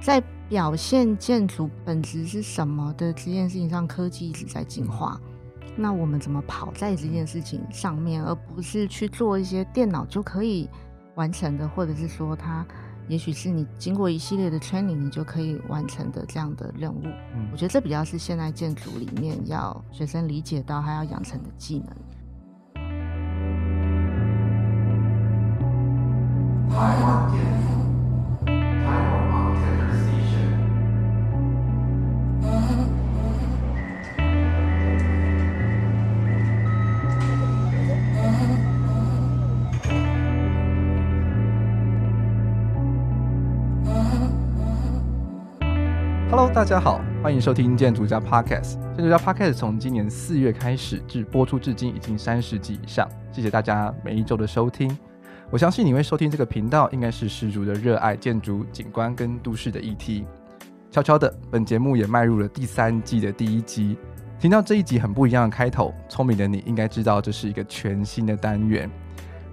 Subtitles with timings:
[0.00, 5.20] 在表现建筑本质是什么的这件事情上，科技一直在进化。
[5.76, 10.68] 那我们怎么跑在这件事情上面，而不是去做一些电脑就可以
[11.14, 12.66] 完成的，或者是说它
[13.06, 17.02] 也许是你经过一系列的 training 你就可以完成的这样的任务。
[17.34, 21.88] 嗯，我觉得这比较是现代建筑里面要学生理解到还要养成的技能。
[46.58, 48.80] 大家好，欢迎收听建筑家 Podcast。
[48.96, 54.98] 建筑家 Podcast 从今年四月开始至播出至今已经三十集以上，谢谢大家每一周的收听。
[55.50, 60.26] 我相信你会收听这个频道，应该是十足的热爱建筑、景观跟都市的议题。
[60.90, 63.96] 悄悄的，本节目也迈入了第三季的第一集。
[64.40, 68.90] 听到这一集很不一样的开头，聪明的你应该知道这是一个全新的单元。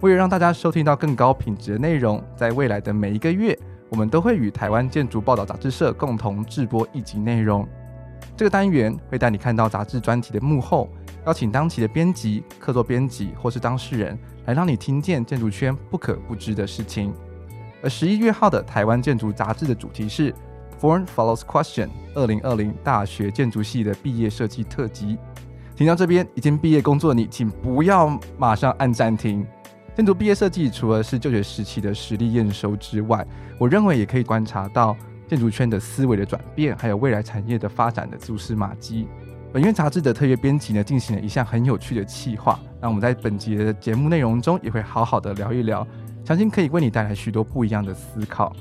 [0.02, 3.56] 为了让大家收听到更高品质的内容，在未来的每一个月，
[3.90, 7.68] 我们都会与台湾建筑报道杂志社共同制播一集内容。
[8.36, 10.90] 这个单元会带你看到杂志专题的幕后，
[11.26, 14.18] 邀请当期的编辑、客座编辑或是当事人。
[14.46, 17.12] 来让你听见建筑圈不可不知的事情。
[17.82, 20.32] 而十一月号的台湾建筑杂志的主题是
[20.80, 25.18] “Foreign Follows Question 二零二零大学建筑系的毕业设计特辑。
[25.76, 29.44] 听到这边已经毕业工作的你，请不要马上按暂停。
[29.96, 33.26] 建筑毕业设计除了是就学时期的实力验收之外，
[33.58, 39.08] 我认为也可以观察到建筑圈的思维的转变，还有未来产业的发展的蛛丝马迹。
[39.54, 42.60] 本月杂志的特约编辑呢，进行了一项很有趣的企划。
[42.82, 45.88] 那我们在本集的节目内容中也会好好的聊一聊，
[46.26, 48.54] 相信可以为你带来许多不一样的思考。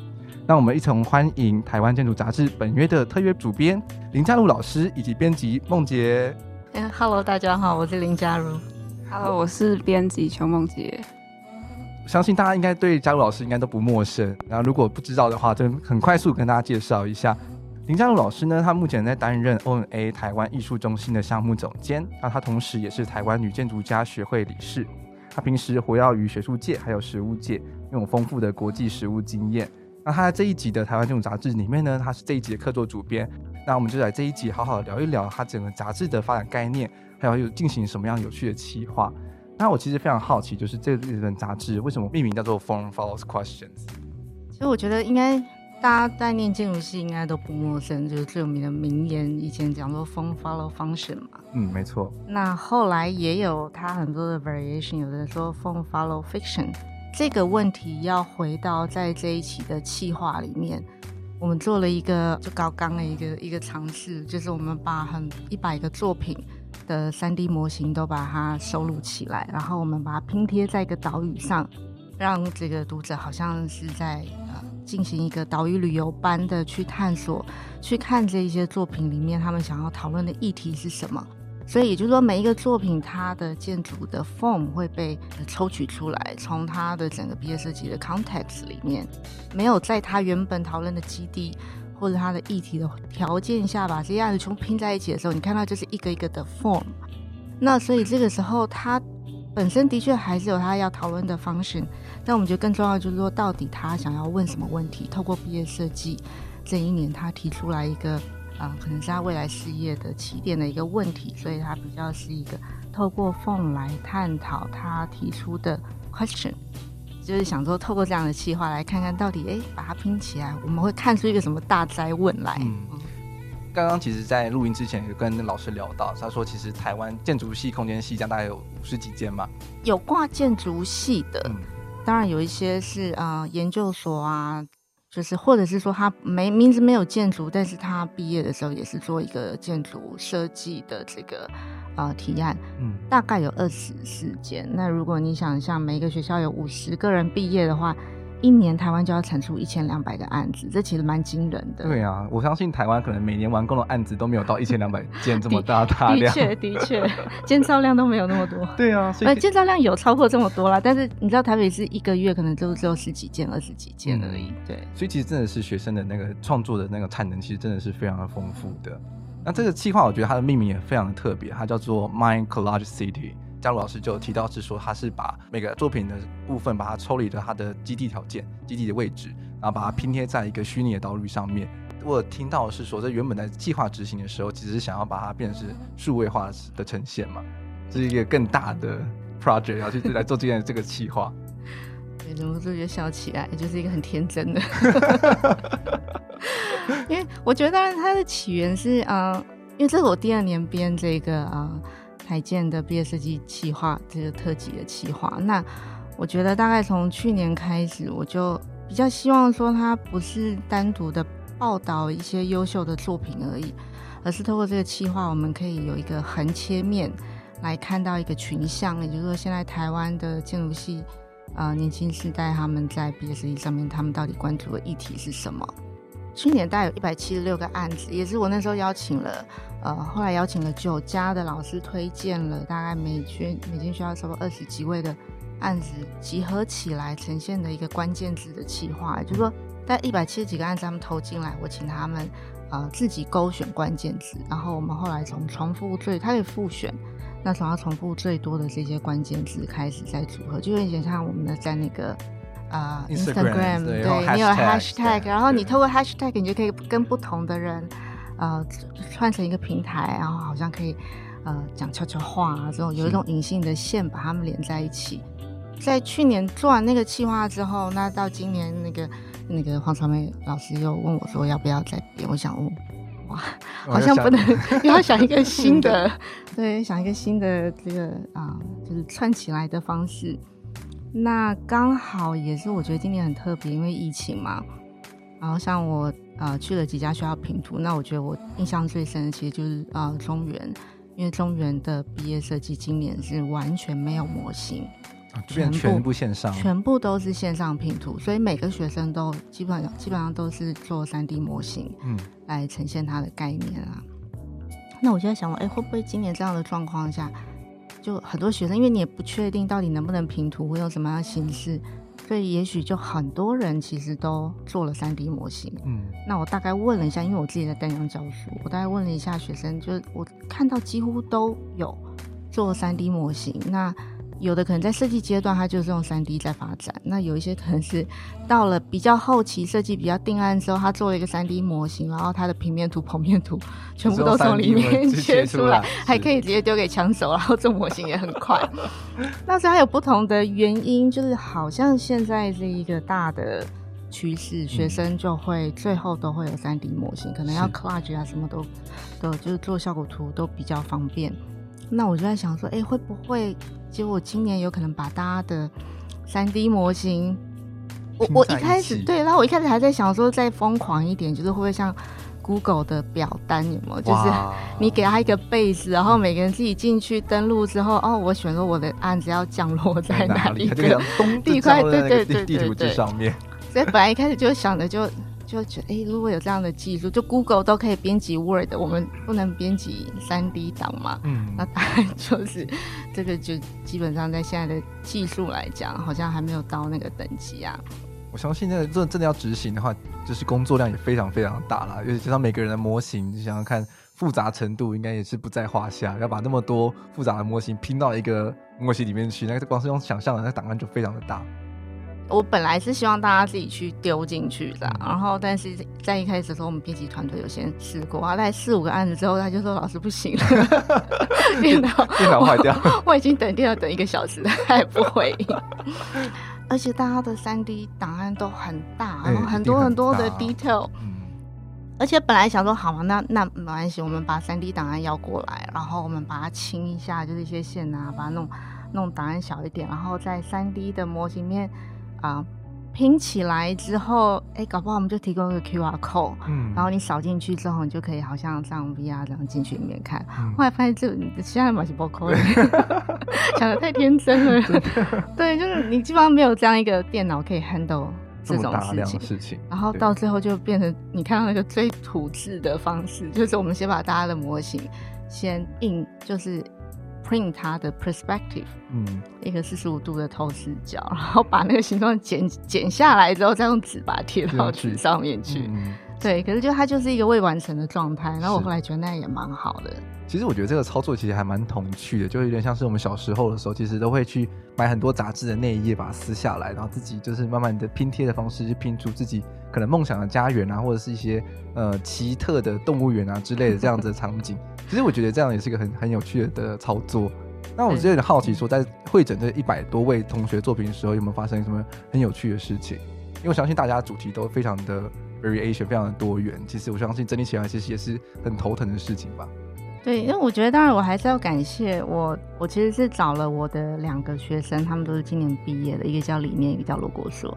[0.46, 3.82] 那我们一同欢迎台湾建筑杂志本月的特约主编
[4.12, 6.32] 林嘉如老师以及编辑孟婕。
[6.74, 8.56] 嗯，Hello，大家好，我是林嘉如。
[9.10, 10.94] Hello，我是编辑邱孟婕。
[12.06, 14.36] 相信大家应该对嘉如老师应该都不陌生。
[14.48, 17.36] 然后如果不知道的话，就很快速跟大家介绍一下。
[17.86, 24.86] 林嘉璐老师呢，他目前在担任 ONA 台湾艺术中心的项目总监，那他同时也是台湾女建筑家学会理事。
[25.30, 27.60] 他平时活跃于学术界还有实务界，
[27.92, 29.68] 拥有丰富的国际实务经验。
[30.04, 33.28] 那他在这一集的台湾建筑杂志里面呢，他是这一集的客座主编。
[33.66, 39.12] 那我们就在这一集好好聊一聊他整个杂志的发展概念，还有有进行什么样有趣的企划。
[39.64, 43.86] 那我其实非常好奇，就是这本杂志为什么命名叫做 Form Follows Questions？
[44.50, 45.42] 其实我觉得应该。
[45.82, 51.28] 大家在念建筑系应该都不陌生，就是最有名的名言，以前讲说 “form follow function” 嘛。
[51.52, 52.10] 嗯，没错。
[52.26, 56.72] 那后来也有它很多的 variation，有的人说 “form follow fiction”。
[57.12, 60.82] 这个问题要回到在这一期的企划里面，
[61.38, 66.34] 我们做了一个就高刚的一个一个尝试，就是我们把很一百个作品
[66.84, 71.68] 的 3D 模型都把它收录起来，然后我们把它拼贴在一个岛屿上，
[72.18, 74.62] 让这个读者好像是在呃。
[74.84, 77.42] 进行一个岛屿旅游般的去探索，
[77.80, 81.26] 去看这一些作品里面他们想要讨论的议题是什么。
[81.66, 89.08] 所以也就是说，每一个作品它的建筑的 form 会被抽取出来，从它的整个毕业设计的 context 里面，
[89.54, 91.56] 没有在它原本讨论的基地
[91.98, 96.84] 或者它的议题的条件下，把这些案子全部拼在一起的时候，你看到就是一个一个的 form。
[97.60, 99.00] 那所以这个时候它。
[99.56, 101.84] 本身的确还是有他要讨论的 function，
[102.24, 105.06] 但我们觉得更重要就是说，到底他想要问什么问题？
[105.08, 106.18] 透过毕业设计
[106.64, 108.16] 这一年，他提出来一个
[108.58, 112.58] 啊、呃，可能是他未来事业的起点的一个问题，所以他比较是一个
[112.92, 115.78] 透过 form 来探讨他提出的
[116.12, 116.52] question，
[117.24, 122.58] 就是想说透过这样的企划来看看到底，哎，把它拼起来，我们会看出一个什么大灾问来。
[122.60, 122.86] 嗯。
[123.72, 129.48] 刚刚其实，在录音之前有跟老师聊到，他说其实台湾建筑系、空间系这样大概有五十几间嘛，
[129.82, 131.56] 有挂建筑系的，嗯、
[132.04, 134.64] 当然有一些是呃研究所啊，
[135.14, 141.48] 就是或者是说他没名字没有建筑，但是他毕业的时候也是做一个建筑设计的这个
[141.96, 144.68] 呃提案，嗯，大概有二十四间。
[144.72, 147.94] 那如果你想像每一个学校有五十个人毕业的话。
[148.44, 151.84] 一年台湾就要产出一千两百个案子，这其实蛮惊人的。
[151.84, 156.30] 对啊，我相信台湾可能每年完工的案子都没有到一千两百 件这么大大量。
[156.34, 157.10] 的确，的确，
[157.46, 158.58] 建造量都没有那么多。
[158.76, 164.52] 对啊，所以建造量有超过这么多啦，但是你知道台北是一个月可能就只有十几件、二十几件而已。
[164.66, 169.00] 对，所以其实真的是学生的那个创作的那个产能，其实真的是非常的丰富的。
[169.42, 173.32] 那这个计划，我觉得它的命名也非常的特别，它叫做 Mind Collage City。
[173.64, 176.14] 嘉如老师就提到是说，他是把每个作品的
[176.46, 179.28] 部分把它抽离了它的基地条件、基地的位置，
[179.58, 181.66] 然后把它拼贴在一个虚拟的道路上面。
[182.04, 187.42] 我听到是说，这原本在计划执行的时候，其实想要把它变成是数位化的呈现嘛，
[187.88, 188.98] 这是一个更大的
[189.42, 191.32] project 要去来做这件这个计划。
[192.18, 194.60] 对，忍不住就笑起来，就是一个很天真的。
[197.08, 199.42] 因为我觉得它的起源是啊、
[199.78, 201.80] 因为这是我第二年编这个啊。
[202.26, 205.62] 台建的毕业设计企划，这个特辑的企划，那
[206.16, 211.24] 我觉得大概从去年开始，我就比较希望说，它不是单独的
[211.58, 213.74] 报道一些优秀的作品而已，
[214.22, 217.12] 而是透过这个企划，我们可以有一个横切面
[217.62, 221.02] 来看到一个群像，也就是说，现在台湾的建筑系
[221.54, 225.66] 呃年轻世代他们在毕业设计上面，他们到底关注的议题是什么？
[226.34, 229.46] 去年大概有一百七十六个案子，也是我那时候邀请了，
[229.82, 235.14] 呃，后来邀请了九家的老师推荐了，大概每学每间学校差不多二十几位的
[235.60, 239.52] 案子集合起来呈现的一个关键字的企划，就是说，
[239.86, 242.28] 在一百七十几个案子他们投进来，我请他们
[242.70, 246.92] 呃自己勾选关键字，然后我们后来从重复最，他可以复选，
[247.44, 252.16] 那从要重复最多的这些关键字开始再组合，就有点像我们的在那个。
[252.70, 257.86] 啊、uh，Instagram 对，对你有 hashtag，然后你透过 hashtag，你就可以跟不同的人，
[258.38, 258.64] 呃，
[259.12, 260.96] 串成一个平台，然后好像可以，
[261.44, 265.22] 呃，讲悄悄话啊，这种有一种隐性的线把他们连在一起。
[265.78, 269.08] 在去年做完那个计划之后，那到今年那个
[269.48, 272.66] 那个黄朝梅老师又问我说要不要再编，我想问，
[273.28, 273.38] 哇，
[273.86, 274.40] 好像不能，
[274.82, 276.10] 要想一个新的，
[276.56, 280.38] 对，想一个新的这个啊、呃，就是串起来的方式。
[281.16, 284.60] 那刚好也是，我觉得今年很特别，因为疫情嘛。
[285.40, 290.74] 然后像我呃去了几家学校评图，那我觉得我印象最深的其实就是呃中原，
[291.14, 294.88] 因为中原的毕业设计今年是完全没有模型，
[295.32, 302.18] 啊、全部全部线上，全部都是线上拼图，所以每个学生都基本上基本上都是做三 D 模型，嗯，
[302.48, 304.02] 来呈现它的概念啊。
[304.02, 307.30] 嗯、那我就在想，哎，会不会今年这样的状况下？
[308.04, 311.80] 就很多学生，因为你也不确定到底能不能平图，会用什么样的形式，
[312.28, 315.72] 所以也许就很多人其实都做了 3D 模型。
[315.86, 321.96] 嗯，那我大概问了一下，因为我自己在丹阳教书，我大概问了一下学生，就我看到几乎都有
[322.52, 323.58] 做 3D 模型。
[323.70, 323.94] 那
[324.44, 328.06] 有的可能在设计阶段，它就是用三 D 在发展；那有一些可能是
[328.46, 333.58] 到了比较后期设计比较定案之后，他做了一个三 D 模型，然后它的平面图、剖面图
[333.96, 338.60] 全部都从里面切出来，还可以直接丢给枪手，然后做模型也很快。
[339.46, 343.64] 那是还有不同的原因，就是好像现在是一个大的
[344.10, 348.64] 趋势，学生就会最后都会有三 D 模型，可能要 collage 啊什么都
[349.22, 351.32] 都就是做效果图都比较方便。
[351.90, 353.56] 那我就在想说，哎、欸，会不会？
[353.90, 355.70] 结果今年有可能把大家的
[356.26, 357.36] 三 D 模型，
[358.18, 361.94] 我我一开始对，然后我一开始还在想说，再疯狂一点，就是会不会像
[362.42, 364.00] Google 的表单有没有？
[364.00, 364.32] 就是
[364.80, 370.66] 你给他一个 base，然后每个人自己进去登录之后，哦，我选择我的案子要降落在哪里？
[370.66, 373.32] 哪里东 地块，对对对对对，地上面。
[373.72, 375.08] 所以本来一开始就想的就。
[375.54, 381.20] 就觉得，哎、欸，如果有这样的技术，就 Google 都可以编辑 Word，我们不能编辑三 D 档嘛？
[381.22, 382.66] 嗯，那当然就是
[383.14, 387.78] 这个，就基本上在现在的技术来讲，好像还没有到那个等级啊。
[388.32, 389.94] 我相信，那个真真的要执行的话，
[390.26, 392.04] 就是工作量也非常非常大了。
[392.04, 396.18] 尤其加上每个人的模型，你想想看，复杂程度应该也是不在话下。
[396.18, 401.40] 要把那么多复杂的模型拼到一个模型里面去，那个光是用想象的，那档案就非常的大。
[402.28, 410.44] 我本来是希望大家自己去丢进去的，然后但是在一开始的时候，我们编辑团队有先试过啊，大概四五个案子之后，他就说老师不行了，
[411.60, 412.74] 电脑电脑坏掉。
[412.82, 415.46] 我，我已经等电脑等一个小时了，他也不回应，
[416.68, 420.88] 而且大家的三 D 档案都很大，然后很多很多的 detail，
[421.98, 428.48] 而且本来想说好嘛，那那没关系，我们把三 D 档案要过来，然后我们把它清一下，就是一些线啊，把它弄
[428.92, 431.68] 弄档案小一点，然后在三 D 的模型面。
[432.24, 432.42] 啊，
[432.94, 440.24] 拼起来之后，哎、欸，搞不好我们就提供一个 QR code，嗯，然后你扫进去之后，你就可以好像像 VR 这样进去里面看。
[440.38, 441.08] 嗯、后来发现这
[441.42, 442.36] 现在买是包扣的，
[443.60, 444.80] 想的太天真了。
[445.36, 448.06] 对，就是你基本上没有这样一个电脑可以 handle
[448.42, 449.20] 这种事情。
[449.20, 454.80] 事情，然后到最后就变成你看到那个最土制的方式，就是我们先把大家的模型
[455.28, 456.64] 先印，就是。
[457.26, 465.68] Print 它的 perspective，嗯，一个四十五度的透视角， 然后把那个形状剪剪下来之后，再用纸把它贴到纸上面去。
[465.68, 468.30] 嗯、对，可是就它就是一个未完成的状态。
[468.40, 469.90] 然后我后来觉得那也蛮好的。
[470.26, 484.56] 其实我觉得这个操作其实还蛮童趣的，就有点像是我们小时候的时候，其实都会去买很多杂志的那一页，把它撕下来，然后自己就是慢慢的拼贴的方式，去拼出自己可能梦想的家园啊，或者是一些呃奇特的动物园啊之类的这样子的场景。
[484.88, 487.30] 其实我觉得这样也是一个很很有趣的操作。
[487.76, 492.98] 那我就有点好奇，说在会诊这一百多位同学作品的时候，有没有发生什么很有趣的事情？
[493.38, 495.02] 因为我相信大家主题都非常的
[495.42, 496.54] variation，非常的多元。
[496.66, 499.48] 其实我相信整理起来其实也是很头疼的事情吧。
[500.04, 507.56] 对，因为我觉得，当然我还是要感谢我，我其实是找了我的两个学生，他们都是今年毕业的，一个叫李念，一个叫罗国硕。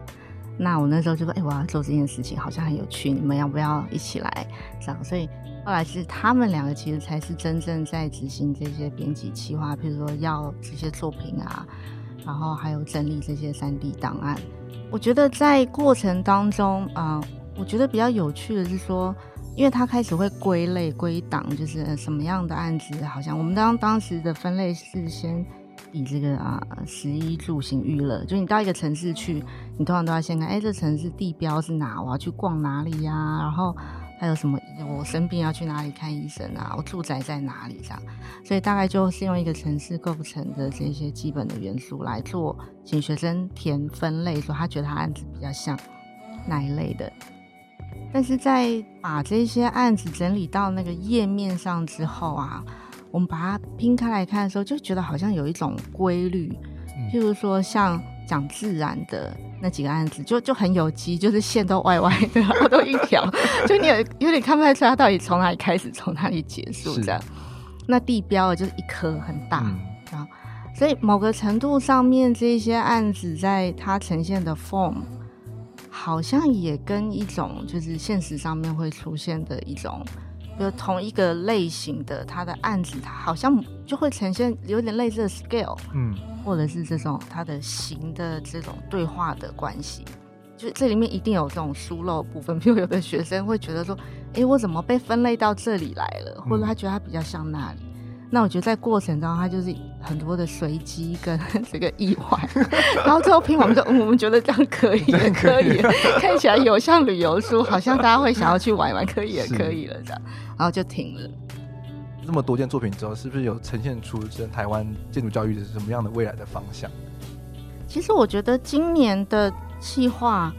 [0.58, 4.46] 那我那时候就说，哎，我要做这件事情，好像很有趣，你们要不要一起来？
[4.80, 5.28] 这样，所以
[5.68, 11.66] 后来是他们两个其实才是真正在执行这些编辑企划，譬如说要这些作品啊，
[12.24, 14.34] 然后还有整理这些三 D 档案。
[14.90, 17.20] 我觉得在过程当中啊、
[17.58, 19.14] 我觉得比较有趣的是说。
[19.56, 25.44] 因为他开始会归类归档，就是什么样的案子，好像我们当当时的分类是先
[25.90, 29.42] 以这个啊，食衣住行娱乐，就你到一个城市去，
[29.76, 32.00] 你通常都要先看，哎，这城市地标是哪？
[32.00, 33.76] 我要去逛哪里呀、然后
[34.18, 34.58] 还有什么？
[34.98, 36.74] 我生病要去哪里看医生啊？
[36.76, 37.80] 我住宅在哪里？
[37.82, 38.02] 这样，
[38.44, 45.78] 所以大概就是用一个城市构成的这些基本的元素来做，请学生填分类，说他觉得他案子比较像
[46.46, 47.10] 哪一类的。
[48.12, 52.64] 但是在把这些案子整理到那个页面上之后啊，
[53.10, 56.52] 我们把它拼开来看的时候，就觉得好像有一种规律。
[57.12, 63.28] 譬如说，像讲自然的那几个案子，就就很有机，就是线都歪歪的， 然后都一条，
[63.66, 67.20] 就你有有点看不太出来它到底从哪里开始，从哪里结束这样。
[67.86, 69.58] 那地标就是一颗很大
[70.12, 70.28] 啊，
[70.76, 74.96] 所以某个程度上面，这些案子在它呈现的 form。
[75.90, 80.00] 好像也跟一种就是现实上面会出现的一种，
[80.58, 90.04] 就同一个类型的它的案子，它好像就会呈现有点类似的 scale，嗯，或者是这种它的形的这种对话的关系，
[90.56, 92.58] 就这里面一定有这种疏漏部分。
[92.60, 93.96] 比如有的学生会觉得说，
[94.34, 96.42] 哎，我怎么被分类到这里来了？
[96.42, 97.80] 或者他觉得他比较像那里。
[98.30, 101.38] 那我觉得在过程中，它就是很多的随机跟
[101.72, 102.48] 这个意外，
[103.04, 105.80] 然后最后拼完，我们说，嗯，我们觉得这样可以，也可以，
[106.20, 110.22] 看起来有像旅游书，好像大家会想要去玩一玩，可以也可以了这样，
[110.58, 111.30] 然后就停了。
[112.26, 116.90] 这么多件作品之后，是不是有呈现出这台湾建筑教育的什么样的未来的方向？
[117.88, 120.52] 其实我觉得今年的计划，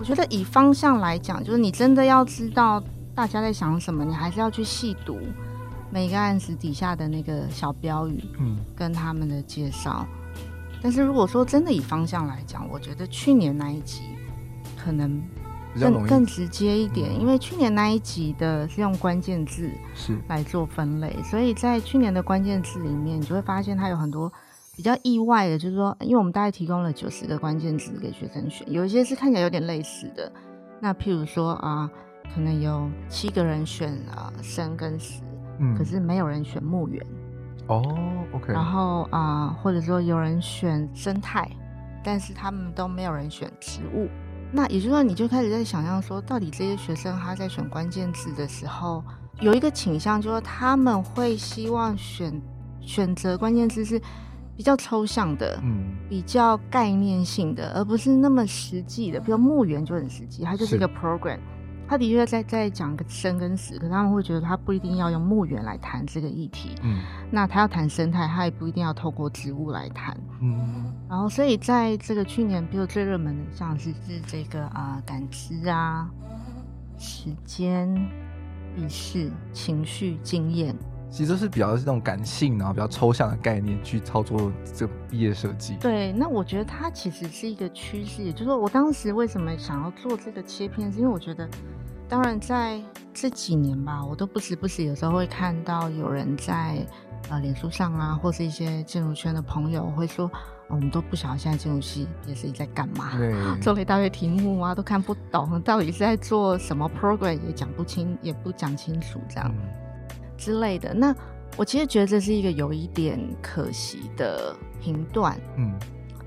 [0.00, 2.82] 我觉得以方向来讲，就是你真的要知道
[3.14, 5.20] 大家在想什么，你还是要去细读。
[5.94, 10.04] 每个案子底下的那个小标语，嗯，跟他们的介绍。
[10.34, 14.00] 嗯、但是如果说真的以方向来讲，我觉得去年那一集
[14.76, 15.22] 可能
[15.78, 24.32] 更更直接一点，嗯、因为去年那一集的是用关键字是来做分类，所以在去年的关键字里面，你就会发现它有很多
[24.74, 30.32] 比较意外的，就是说，因为我们大概提供了九十个关键字给学生选，有一些是看起来有点类似的。
[30.80, 31.88] 那譬如说啊，
[32.34, 35.22] 可能有七个人选了生跟死。
[35.58, 37.04] 嗯，可是没有人选墓园
[37.66, 37.82] 哦
[38.32, 38.52] ，OK。
[38.52, 41.48] 然后啊、呃，或者说有人选生态，
[42.02, 44.08] 但是他们都没有人选植物。
[44.52, 49.02] 那也就是说，你就开始在想象说，到底这些学生他在选关键字的时候，
[49.40, 52.40] 有一个倾向，就是他们会希望选
[52.80, 54.00] 选择关键字是
[54.56, 59.18] 比较抽象的，嗯，比较概念性的，而不是那么实际的。
[59.18, 61.40] 比如墓园就很实际，它就是一个 program。
[61.86, 66.74] 他的确在在讲个生跟死，可他们会觉得他不一定要用墓园来谈这个议题。
[66.82, 67.00] 嗯，
[67.30, 70.16] 那他要谈生态，他也不一定要透过植物来谈。
[70.40, 76.08] 嗯，然后所以在这个去年，比如最热门的像是是这个啊、呃、感知啊、
[76.98, 77.94] 时间、
[78.76, 80.74] 意识、情绪、经验，
[81.14, 85.76] 其实都是比较是那种感性，然后比较抽象的概念去操作这个毕业设计。
[85.76, 91.48] 对，那我觉得它其实是一个趋势，也就是说，我当时为什么想要做这个切片，是因为我觉得。
[92.08, 92.82] 当然，在
[93.14, 96.84] 这几年吧，我都不时不时有时候会看到有人在
[97.30, 100.30] 呃脸书上啊，或是一些建筑圈的朋友会说，
[100.68, 109.68] 我们都不晓得现在建筑系也是在干嘛，对做了一大堆题目啊，都看不懂，到底是在做什么 program 也讲不清，也不讲清楚这样、嗯、
[110.36, 110.92] 之类的。
[110.92, 111.14] 那
[111.56, 115.72] 我其实觉得这是一个有一点可惜的评断，嗯，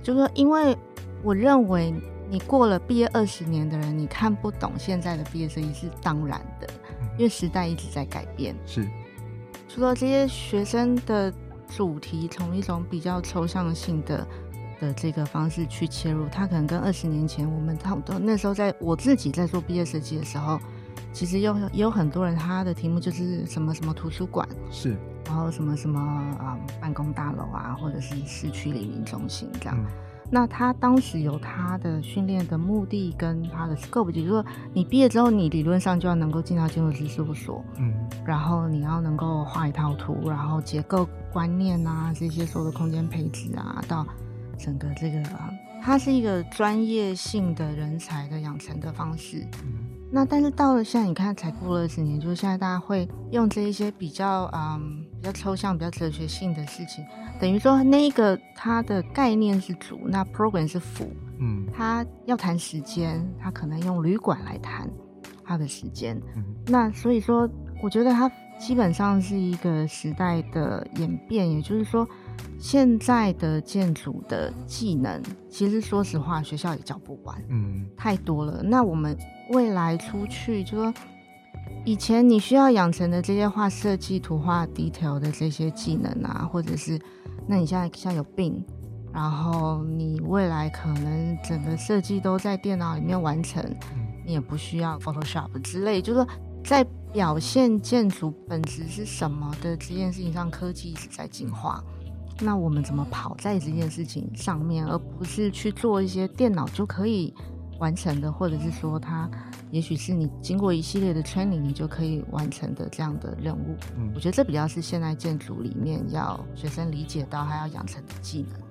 [0.02, 0.78] 就是说，因为
[1.24, 1.94] 我认为。
[2.30, 6.68] 你过了毕业二十年的人，你看不懂现在的毕业设计是当然的，
[7.18, 8.54] 因为时代一直在改变。
[8.66, 8.86] 是，
[9.70, 11.34] 除了这些学生的
[11.70, 14.28] 主题从一种比较抽象性的
[14.82, 18.20] 的这个方式去切入，他可能跟二十年前我们差不多。
[18.20, 20.60] 那时候在我自己在做毕业设计的时候，
[21.14, 24.96] 其实有也有很多人，他的题目就是什么什么图书馆是，
[25.26, 29.78] 然后什么什么啊、嗯、办公大楼啊，或者是市区里民中心这样。
[29.78, 29.86] 嗯、
[30.30, 37.94] 那他当时有他的训练的目的跟他的 scope，就是说你毕业之后，你理论上就要能够进到建筑师事务所，嗯，
[38.26, 44.06] 然后你要能够画一套图，然后结构观念啊这些所有的空间配置啊，到
[44.58, 45.24] 整个这个。
[45.82, 49.48] 它是一个专业性的人才的养成的方式。
[49.64, 57.06] 嗯、那但是到了现在，你看才过了二十年，就是现在大家会用这一些比较嗯比较抽象、比较哲学性的事情，
[57.40, 61.08] 等于说那个它的概念是主，那 program 是辅。
[61.40, 64.90] 嗯，他要谈时间，他可能用旅馆来谈
[65.44, 66.20] 他的时间。
[66.36, 67.48] 嗯、那所以说，
[67.84, 72.08] 我觉得它基本上是一个时代的演变，也就是说。
[72.60, 78.62] 现在的建筑的技能，其实说实话，学校也教不完，嗯，太多了。
[78.63, 79.17] 那我们
[79.51, 80.94] 未来出去，就说
[81.86, 87.00] 以前你需要养成的这些画设计、图画、detail 的这些技能啊，或者是，
[87.48, 88.62] 那你现在像有病，
[89.13, 93.63] 然后你未来可能整个设计都在电脑里面完成，
[94.25, 96.27] 你也不需要 Photoshop 之类，就是说
[96.63, 101.82] 在表现建筑本质是什么的这件事情上，科技一直在进化。
[102.39, 107.34] 那我们怎么跑在这件事情上面，而不是去做一些电脑就可以
[107.79, 109.29] 完成的，或者是说它
[109.72, 113.75] 也许是你经过一系列的 training 你就可以完成的这样的任务？
[113.98, 118.62] 嗯，我觉得这比较是现代建筑里面要学生理解到还要养成的技能。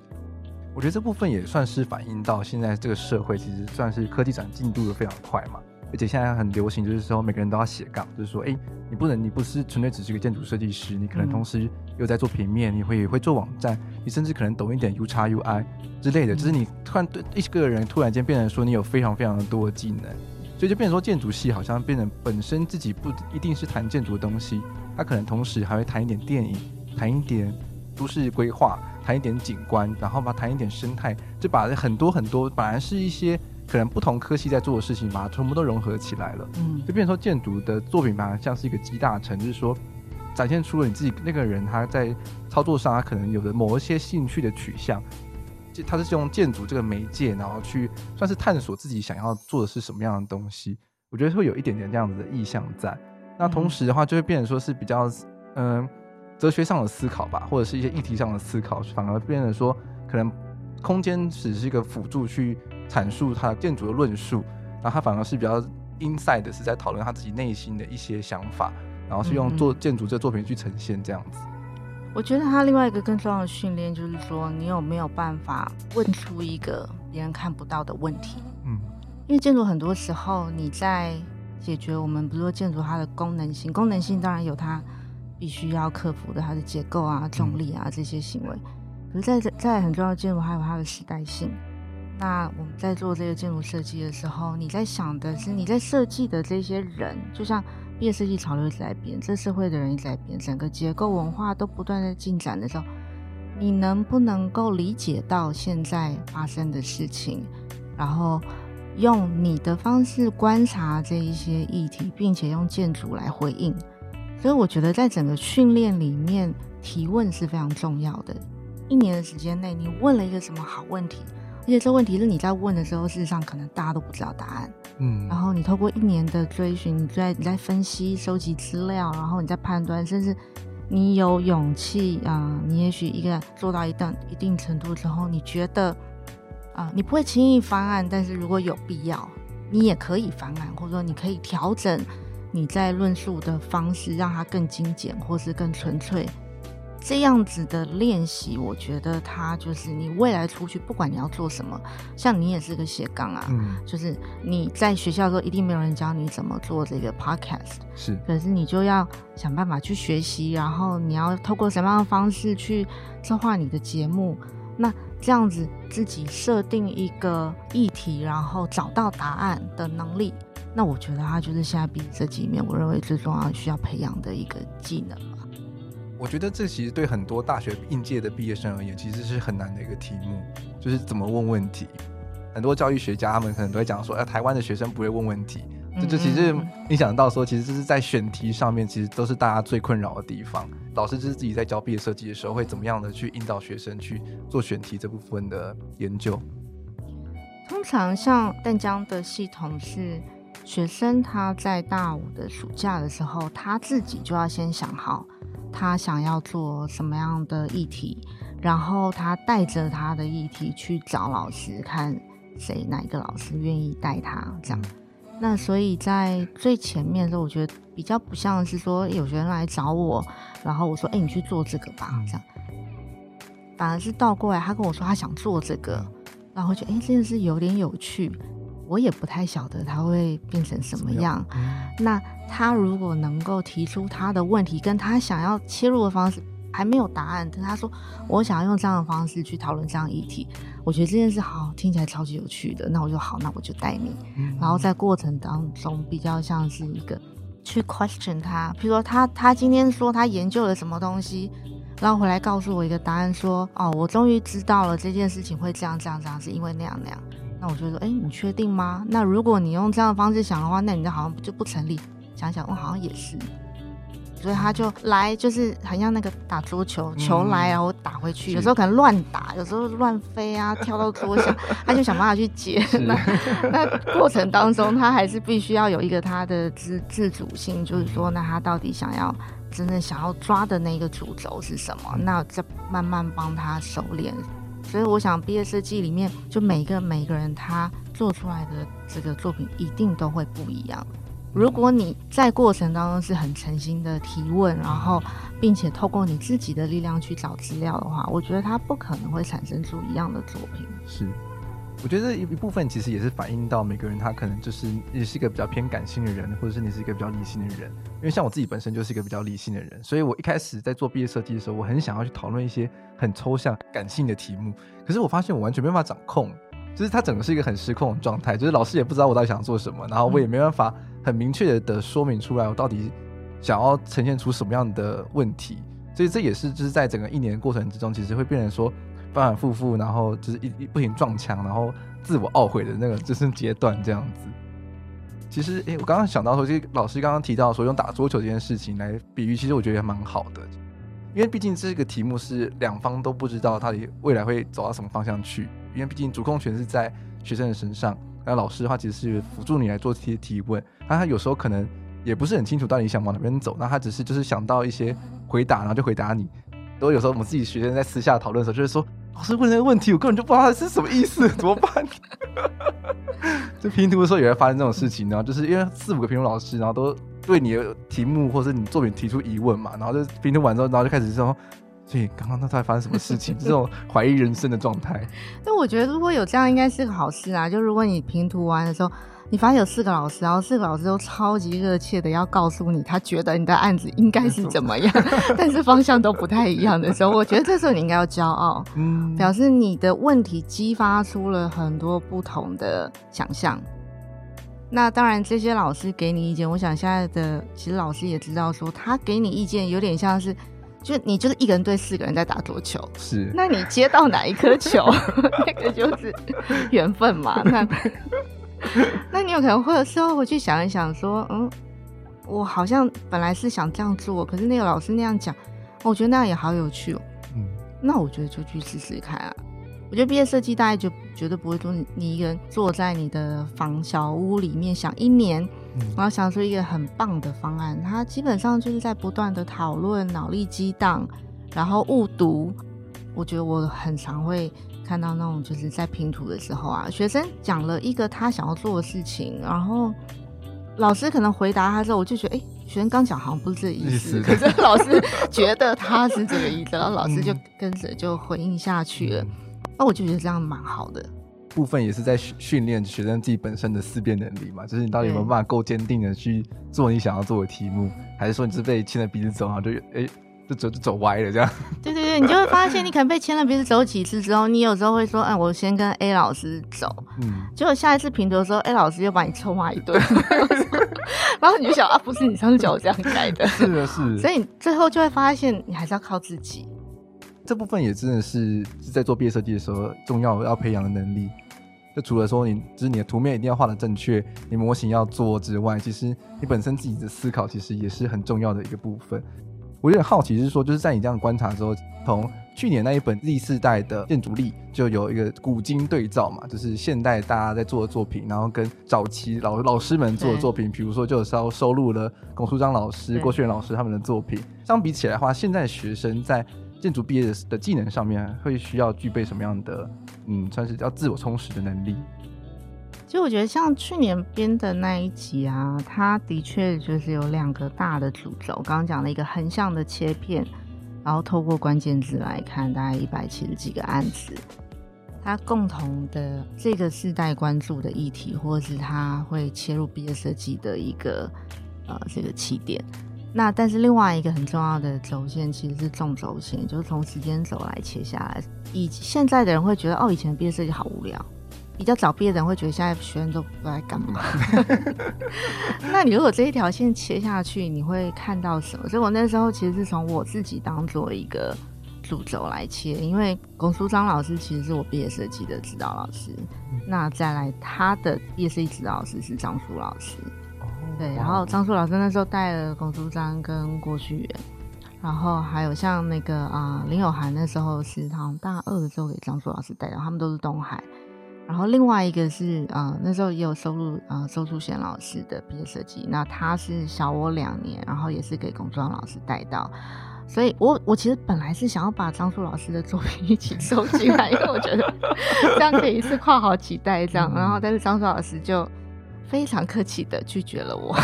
[0.74, 5.58] 我觉得这部分也算是反映到现在这个社会其实算是科技展进度的非常快嘛。
[5.92, 8.56] 而且现在很流行，就是说每个人都要斜杠，就是说，哎，
[8.90, 15.64] 你不能，你不是纯粹只是一个建筑设计师，你可能同时又在做平面，你会会做网站，你甚至可能懂一点 UX UI
[16.02, 20.02] 之类的，就是你突然对一个人突然间变成说你有非常非常的多的技能，
[20.58, 24.60] 所以就变成说建筑系好像变成本身自己不一定是谈建筑的东西，
[24.96, 26.56] 他可能同时还会谈一点电影，
[26.96, 27.54] 谈一点
[27.94, 33.38] 都市规划，谈一点景观，然后嘛谈一点生态，就把很多很多本来是一些。
[33.66, 39.76] 可能不同科系在做的事情，把它全部都融合起来了，嗯，就变成说建筑的作品吧，像是一个集大成，就是说
[40.34, 42.14] 展现出了你自己那个人他在
[42.48, 45.02] 操作上，他可能有的某一些兴趣的取向，
[45.72, 50.78] 就他是用建筑这个媒介，然后去算是探索自己想要做的是什么样的东西。
[51.10, 52.96] 我觉得会有一点点这样子的意向在。
[53.38, 55.08] 那同时的话，就会变成说是比较
[55.56, 55.88] 嗯、呃、
[56.38, 59.76] 哲学上的思考吧，或者是一些议题上的思考，反而变成说
[60.08, 60.30] 可能
[60.82, 62.56] 空间只是一个辅助去。
[62.88, 64.44] 阐述他建筑的论述，
[64.82, 65.60] 然后他反而是比较
[66.00, 68.72] inside 的，是在讨论他自己内心的一些想法，
[69.08, 71.38] 然后是用做建筑这作品去呈现这样子。
[72.14, 78.42] 我觉得他另外一个更重要的训练就是说，你有没有办法问出一个别人看不到的问题？
[78.64, 78.78] 嗯，
[79.28, 81.14] 因为建筑很多时候你在
[81.60, 84.82] 解决我们，比如说建筑它的功能性，功能性当然有它
[85.38, 88.56] 必须要克服的，它的结构啊、重力啊这些行为，
[89.12, 91.50] 可是在在很重要的建筑还有它的时代性。
[92.18, 97.62] 那我们在做这个建筑设计的时候，你在想的是你在设计的这些人，就像
[97.98, 102.84] 毕业设计潮流一直在变，这社会的人一直在变，整个结构文化都不断在进展的时候，
[103.58, 107.44] 你能不能够理解到现在发生的事情，
[107.98, 108.40] 然后
[108.96, 113.74] 用你的方式观察这一些议题，并且用建筑来回应？
[114.40, 118.34] 所以我觉得在整个训练里面，提问是非常重要的。
[118.88, 121.18] 一年的时间内，你问了一个什么好问题？
[121.66, 124.72] 而且这问题是你在问的时候，事实上可能大家都不知道答案。
[124.98, 130.34] 嗯，然后你透过一年的追寻，你在你在分析、收集资料，然后你在判断，甚至
[130.88, 135.90] 你有勇气啊、呃，你也许一个做到一定一定程度之后，你觉得
[136.72, 139.28] 啊、呃，你不会轻易翻案，但是如果有必要，
[139.68, 142.00] 你也可以翻案，或者说你可以调整
[142.52, 146.26] 你在论述的方式，让它更精简，或是更纯粹。
[147.08, 151.80] 这样子的练习，我觉得它就是你未来出去，不管你要做什么，
[152.16, 162.84] 像你也是个斜杠啊，嗯，就是你在学校的时候一定没有人教你怎么做这个 podcast，是，可是你就要想办法去学习，然后你要透过什么样的方式去
[163.22, 164.36] 策划你的节目，
[164.76, 170.34] 那这样子自己设定一个议题，然后找到答案的能力，
[170.74, 175.16] 那我觉得它就是现在毕业这几面，我认为最重要需要培养的一个技能。
[176.18, 180.40] 我觉得这其实对很多大学应届的毕业生而言，其实是很难的一个题目，
[180.80, 181.86] 就是怎么问问题。
[182.54, 185.64] 很多教育学家他们可能都会讲说，哎，台湾的学生不会问问题。
[186.00, 186.54] 这就其实
[186.88, 190.68] 你想到说，其实这是在选题上面，其实都是大家最困扰的地方。
[190.94, 196.40] 老师就是自己在教毕业设计的时候，会怎么样的去引导学生去做选题这部分的研究？
[197.68, 200.20] 通常像淡江的系统是。
[200.64, 205.24] 学生他在大五的暑假的时候，他自己就要先想好
[205.72, 208.18] 他想要做什么样的议题，
[208.60, 212.18] 然后他带着他的议题去找老师，看
[212.58, 214.82] 谁哪一个老师愿意带他这样。
[215.38, 220.24] 那所以在最前面的时候，我觉得比较不像是说有学生来找我，
[220.64, 222.42] 然后我说：“哎，你去做这个吧。”这样，
[223.76, 226.02] 反而是倒过来，他跟我说他想做这个。
[226.54, 228.32] 然后我觉得，哎，这件事有点有趣，
[228.88, 231.44] 我也不太晓得他会变成什么样。
[231.54, 237.90] 嗯、那他如果能够提出他的问题，跟他想要切入的方式还没有答案，但他说
[238.28, 240.46] 我想要用这样的方式去讨论这样议题，
[240.84, 242.88] 我觉得这件事好听起来超级有趣的。
[242.88, 244.14] 那我就好，那我就带你。
[244.36, 247.20] 嗯、然后在过程当中，比较像是一个
[247.64, 251.50] 去 question 他，比如说他他今天说他研究了什么东西。
[251.98, 257.18] 然后回来告诉我一个答案，说：“哦，我终于知道了这件事情会这样这样这样，是因为那样那样。”
[257.60, 259.04] 那我就说：“哎，你确定吗？
[259.08, 261.98] 那如果你用这样的方式想的话，那你的好像就不成立。
[262.34, 263.36] 想想，我、哦、好像也是。”
[264.40, 272.86] 所以他就来，就是很像那个打桌球，球来然后打回去，嗯、有时候可能乱打，有时候乱飞啊，跳到桌下，他就想办法去接。
[272.92, 273.18] 那
[273.72, 273.86] 那
[274.18, 279.34] 过程当中，他还是必须要有一个他的自自主性，就是说，那他到底想要。
[279.68, 282.16] 真正想要抓的那个主轴是什么？
[282.18, 284.32] 那再慢慢帮他熟练。
[284.90, 291.06] 所以我想，毕业设计里面，就每一个每一个人他做出来的这个作品一定都会不一样。
[291.52, 295.22] 如果你在过程当中是很诚心的提问，然后
[295.60, 300.86] 并且透过你自己的力量去找资料的话，我觉得他不可能会产生出一样的作品。
[301.06, 301.26] 是。
[302.02, 307.90] 我觉得一一部分其实也是反映到每个人他可能就是你是一个比较偏感性的人，或者是你是一个比较理性的人。
[308.16, 314.72] 因为像我自己本身就是一个比较理性的人，所以我一开始在做毕业设计的时候，我很想要去讨论一些很抽象、感性的题目。
[315.04, 316.52] 可是我发现我完全没办法掌控，
[316.94, 323.10] 就是它整个是一个很失控的状态，就是老师也不知道我到底想做什么，然后我也没办法很明确的说明出来我到底
[323.60, 325.78] 想要呈现出什么样的问题。
[326.14, 328.92] 所以这也是就是在整个一年的过程之中，其实会变成说。
[329.36, 334.40] 反反复复，然后就是一一不停撞墙，然后自我懊悔的那个就是阶段这样子。
[335.50, 340.62] 其实，诶，我刚刚想到说，这老师刚刚提到说用打桌球这件事情来比喻，其实我觉得也蛮好的，
[341.34, 345.68] 因为毕竟这个题目是两方都不知道他未来会走到什么方向去。
[345.94, 347.12] 因为毕竟主控权是在
[347.44, 351.86] 学生的身上，那老师的话其实是辅助你来做这些提问，那他有时候可能
[352.24, 355.14] 也不是很清楚到底想往哪边走，那他只是就是想到一些
[355.46, 356.48] 回答，然后就回答你。
[356.98, 359.06] 都有时候我们自己学生在私下讨论的时候，就是说。
[359.36, 362.04] 老师问那个问题，我根本就不知道他是什么意思， 怎么办？
[363.78, 367.14] 就拼图的时候也会发生这种事情，然后就是因为四五个评图老师，然后都
[367.46, 371.54] 对你的题目或者你作品提出疑问嘛，然后就拼图完之后，然后就开始说，
[372.06, 373.56] 所以刚刚那到底发生什么事情？
[373.60, 375.20] 这种怀疑人生的状态。
[375.62, 377.68] 但我觉得如果有这样，应该是个好事啊。
[377.68, 379.12] 就如果你拼图完的时候。
[379.48, 385.12] 你发现有四个老师，然后四个老师都超级热切的要告诉你，他觉得你的案子应该是怎么样，
[385.56, 393.80] 但是方向都不太一样的时候，我觉得这时候你应该要骄傲，嗯，表示你的问题激发出了很多不同的想象。
[394.90, 400.54] 那当然，这些老师给你意见，我想现在的其实老师也知道，说他给你意见有点像是，
[401.02, 405.04] 就你就是一个人对四个人在打桌球， 是，那你接到哪一颗球，
[405.66, 406.34] 那个就是
[406.90, 407.86] 缘分嘛，那。
[409.30, 411.70] 那你有可能会有时候回去想一想，说，嗯，
[412.46, 415.54] 我好像本来是想这样做，可是那个老师那样讲，
[416.02, 417.20] 我觉得那样也好有趣哦。
[417.54, 417.64] 嗯，
[418.00, 419.54] 那我觉得就去试试看啊。
[420.08, 425.68] 我觉得毕业设计大概就绝对不会说你一个人坐在你的房小屋里面想一年，
[426.16, 428.00] 然后想出一个很棒的方案。
[428.04, 431.28] 它基本上就是在不断的讨论、脑力激荡，
[431.74, 432.72] 然后误读。
[433.34, 434.72] 我觉得我很常会。
[435.06, 440.12] 看到那种就是在拼图的时候啊，学生讲了一个他想要做的事情，然后
[440.96, 449.46] 老师可能回答他之后，我就觉得，哎、欸，学生刚讲好像不是这个意思，可是老师觉得他是这个意思，然后 老师就跟着就回应下去了。
[449.96, 451.24] 那、嗯、我就觉得这样蛮好的。
[451.68, 460.26] 部分也是在训训练学生自己本身的思辨能力嘛，就是你到底有没有办法够坚定的去做你想要做的题目，还是说你是被牵着鼻子走，然后就哎。
[460.26, 460.30] 欸
[460.68, 461.70] 就走就走歪了，这样。
[462.02, 467.14] 对对对，你就会发现，你可能被牵了鼻子走几次之后，你有时候会说，哎，我先跟 A 老师走。
[467.40, 467.66] 嗯。
[467.74, 470.20] 结果下一次评图的时候，A 老师又把你臭骂一顿，
[471.60, 473.66] 然后你就想啊，不是你上次叫我这样改的。
[473.78, 474.38] 是的，是。
[474.38, 476.88] 所以你最后就会发现，你还是要靠自己。
[477.64, 481.48] 这部分也真的是是在做毕业设计的时候重要要培养的能力。
[482.14, 486.26] 就除了说你，就是你的图面一定要画的正确，你模型要做之外，其实
[486.60, 489.42] 你本身自己的思考其实也是很重要的一个部分。
[490.06, 491.92] 我有点好奇，是说，就是在你这样观察之后，
[492.24, 504.60] 从去年那一本第四代的建筑力就有一个古今对照嘛，就是现代大家在做的作品，然后跟早期老老师们做的作品，比如说就稍收收录了龚书章老师、郭旭元老师他们的作品。
[504.84, 506.64] 相比起来的话，现在的学生在
[507.00, 510.08] 建筑毕业的的技能上面会需要具备什么样的，
[510.46, 512.14] 嗯，算是叫自我充实的能力？
[513.26, 518.74] 其实我觉得像去年编的那一集啊，它的确就是有两个大的主轴。
[518.84, 520.64] 刚刚讲了一个横向的切片，
[521.24, 524.54] 然后透过关键字来看，大概一百七十几个案子，
[525.42, 531.50] 它共同的这个世代关注的议题，或者是它会切入毕业设计的一个
[532.06, 533.04] 呃这个起点。
[533.52, 538.62] 那但是另外一个很重要的轴线其实是纵轴线，就是从时间轴来切下来。
[538.92, 541.44] 以现在的人会觉得，哦，以前的毕业设计好无聊。
[541.96, 544.40] 比较早毕业的人会觉得现在学生都不知道在干嘛。
[546.12, 549.08] 那你如果这一条线切下去，你会看到什么？
[549.08, 551.76] 所以我那时候其实是从我自己当做一个
[552.22, 556.50] 主轴来切，因为龚书章老师其实是我毕业设计的指导老师。
[557.08, 560.36] 那再来他的毕业设计指导老师是张苏老师。
[561.18, 564.50] 对，然后张苏老师那时候带了龚书章跟郭旭元，
[565.22, 571.02] 然后还有像那个啊、呃、林有涵那时候是好像大二的时候给张苏老师带的，他们都是东海。
[571.66, 576.26] 然后另外一个是，呃，那时候也有收录，呃，周淑贤老师的毕业设计。
[576.30, 579.90] 那他是小我两年，然后也是给龚庄老师带到。
[580.48, 585.14] 所以我我其实本来是想要把张树老师的作品 一起收进来，因为我觉得
[585.74, 587.52] 这样可以一次跨好几代这样。
[587.52, 588.88] 然后但是张树老师就
[589.48, 591.16] 非常客气的拒绝了我。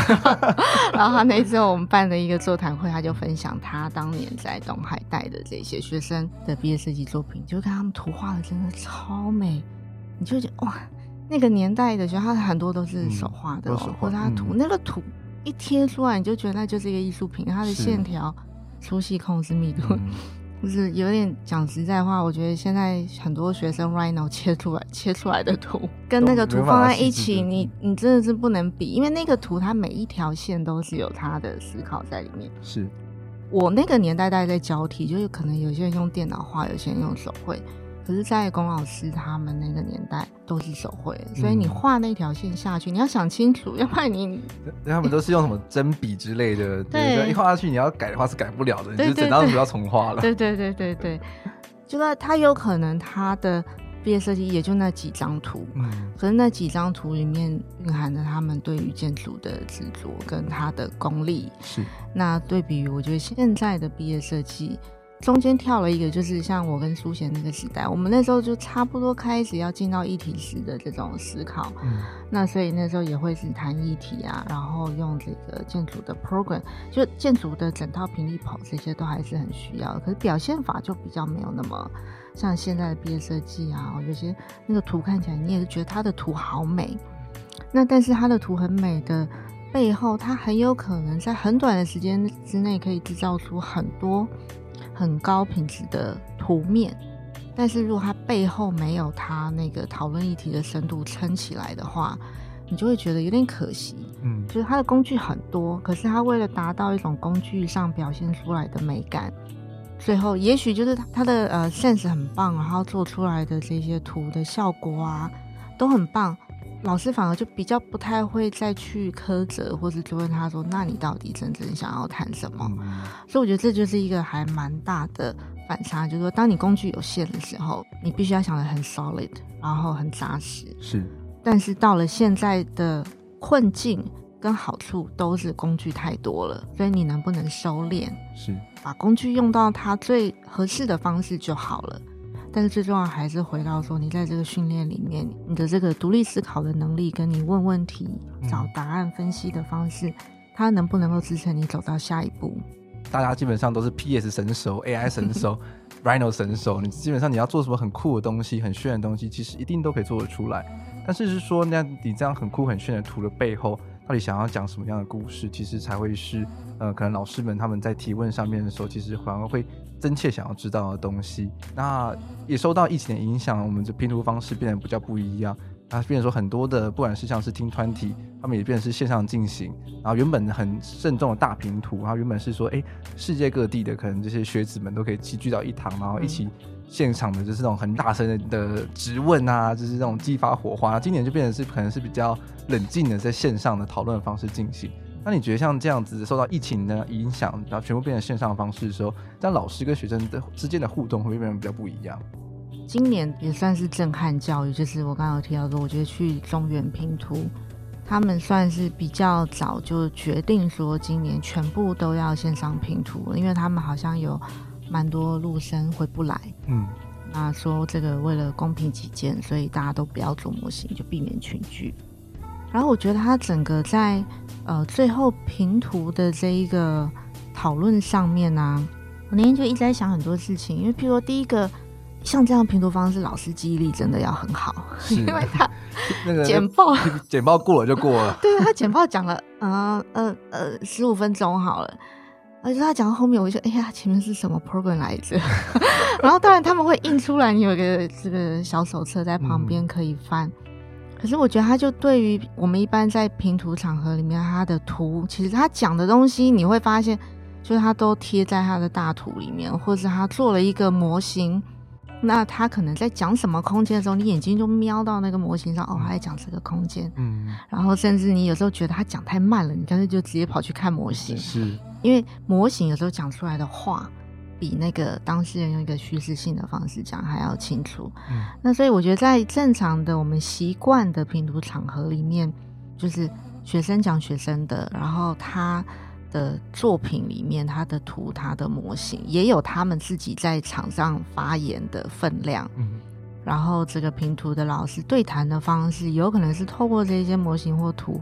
[0.92, 9.62] 然后他那时候我们办了一个座谈会，他就分享他当年在东海带的这些学生的毕业设计作品，就看他们图画的真的超美。
[10.22, 10.72] 你就觉得哇，
[11.28, 15.02] 那个年代的学校，它很多都是手画的，哦，或者它图，嗯、那个图
[15.42, 17.44] 一贴出来，你就觉得那就是一个艺术品。
[17.44, 18.32] 它的线条
[18.80, 20.00] 粗细控制密度，嗯、
[20.62, 32.48] 就是有点讲实在话，我觉得现在很多学生 Rhino 切出来切出来的图，跟那个图放在一起，你你真的是不能比，因为那个图它每一条线都是有它的思考在里面。
[32.62, 32.88] 是
[33.50, 37.60] 我那个年代大概在交替，就是可能有些人用电脑画，有些人用手绘。
[38.06, 44.40] 可是，在龚老师他们那个年代都是手绘，所以你画那条线下去，你要想清楚，要不然你
[44.84, 50.20] 他们都是用什么针笔之类的，对，一画下去你要改的话是改不了的，你就整张图要重画了。
[50.20, 51.20] 对对对对对，
[51.86, 53.64] 就说他有可能他的
[54.02, 57.50] 毕业设计也就那几张图，嗯，可是那几张图里面
[57.84, 61.50] 蕴含着他们对于建筑的执着跟他的功力。
[61.60, 64.78] 是，那对比于我觉得现在的毕业设计。
[65.22, 71.72] 中间跳了一个，就是像我跟苏贤那个时代，我们那时候就差不多开始要进到议题式的这种思考。
[71.80, 80.00] 嗯，那所以那时候也会是谈议题啊，然后用这个建筑的 program，就建筑的整套平立跑这些都还是很需要的。
[80.00, 81.88] 可是表现法就比较没有那么
[82.34, 84.34] 像现在的毕业设计啊，有些
[84.66, 86.98] 那个图看起来你也是觉得它的图好美，
[87.70, 89.28] 那但是它的图很美的
[89.72, 94.26] 背后，它很有可能在很短的时间之内可以制造出很多。
[95.02, 96.96] 很高品质的图面，
[97.56, 102.16] 但是如果它背后没有它那个讨论议题的深度撑起来的话，
[102.68, 103.96] 你就会觉得有点可惜。
[104.22, 109.32] 嗯，就是它的工具很多，可是它为了达到一种工具上表现出来的美感，
[109.98, 115.28] 最后也许就是它的呃 sense 很棒，然后做出来的这些图的效果啊
[115.76, 116.36] 都很棒。
[116.82, 125.34] 老师反而就比较不太会再去苛责，或是就问他说：“那你到底真正想要谈什么？”嗯、所以我觉得这就是一个还蛮大的
[125.68, 130.66] 反差，就是说，当你工具有限的时候，你必须要想的很 solid，然后很扎实。
[130.80, 131.04] 是，
[131.44, 133.06] 但是到了现在的
[133.38, 134.04] 困境
[134.40, 138.10] 跟好处都是工具太多了，所以你能不能收敛？
[138.34, 142.00] 是，把工具用到它最合适的方式就好了。
[142.54, 150.12] 但是最重要还是回到说，你在这个训练里面，你的这个独立思考的能力，跟你问问题、找答案、分析的方式，
[150.54, 152.52] 它能不能够支撑你走到下一步？
[153.10, 155.58] 大家基本上都是 PS 神手、AI 神手、
[156.04, 160.64] Rhino 神手，你基本上你要做什么很酷的东西、很炫的东西，其实一定都可以做得出来。
[161.06, 166.46] 但是是说，那你这样很酷很炫的图的背后，到底想要讲什么样的故事，其实才会是
[166.78, 169.64] 呃，可能老师们他们在提问上面的时候，其实反而会。
[170.02, 172.12] 真切想要知道的东西，那
[172.48, 175.56] 也受到疫情的影响，我们的拼图方式变得比较不一样。
[175.88, 179.72] 那变成说很多的，不管是像是 Team 团体，他们也变成是线上进行。
[180.02, 182.84] 然后原本很慎重的大拼图，然后原本是说，哎、欸，
[183.14, 186.48] 世界各地的可能这些学子们都可以齐聚到一堂，然后一起
[186.88, 190.98] 现场的就是那种很大声的质问啊，就是那种激发火花。
[190.98, 192.36] 今年就变成是可能是比较
[192.68, 194.90] 冷静的在线上的讨论方式进行。
[195.24, 202.20] 那你觉得像这样子受到疫情的影响，然后全部变成线上方式的时候，但老师跟学生的之间的互动会不会变得比较不一样？
[202.88, 207.46] 今年也算是震撼教育，就是我刚刚有提到说，我觉得去中原拼图，
[208.04, 214.38] 他们算是比较早就决定说今年全部都要线上拼图，因为他们好像有
[214.90, 216.86] 蛮多陆生回不来，嗯，
[217.32, 221.94] 那说这个为了公平起见，所以大家都不要做模型，就避免群聚。
[222.72, 224.24] 然后我觉得他整个在
[224.64, 227.08] 呃最后平图的这一个
[227.52, 228.88] 讨论上面呢、啊，
[229.30, 231.70] 我那天就一直在想很多事情，因为譬如说第一个
[232.24, 234.74] 像这样拼图方式，老师记忆力真的要很好，
[235.10, 235.68] 因为他
[236.24, 236.96] 那个简报
[237.28, 241.94] 简报过了就过了， 对他简报讲了呃呃呃十五分钟好了，
[242.62, 245.38] 而且他讲到后面，我就哎呀前面是什么 program 来着？
[246.22, 250.48] 然后当然他们会印出来，你有一个这个小手册在旁边可以翻。
[250.48, 250.52] 嗯
[251.22, 257.16] 可是我觉得，他就对于我们一般在评图场合里面，他的图其实他讲的东西，你会发现，
[257.62, 261.62] 就是他都贴在他的大图里面，或者他做了一个模型，
[262.20, 274.10] 那他可能在讲什么空间的时候，你眼睛就瞄到那个模型上，哦，他在讲这个空间，嗯，然后甚至你有时候觉得他讲太慢了，你干脆就直接跑去看模型，是，因为模型有时候讲出来的话。
[274.62, 278.08] 比那个当事人用一个叙事性的方式讲还要清楚。
[278.30, 282.52] 嗯，那所以我觉得在正常的我们习惯的评图场合里面，
[282.96, 283.28] 就是
[283.64, 285.84] 学生讲学生的，然后他
[286.30, 292.70] 的作品里面他的图、他的模型也有他们自己在场上发言的分量。
[292.76, 293.00] 嗯，
[293.44, 298.20] 然后这个评图的老师对谈的方式，有可能是透过这些模型或图，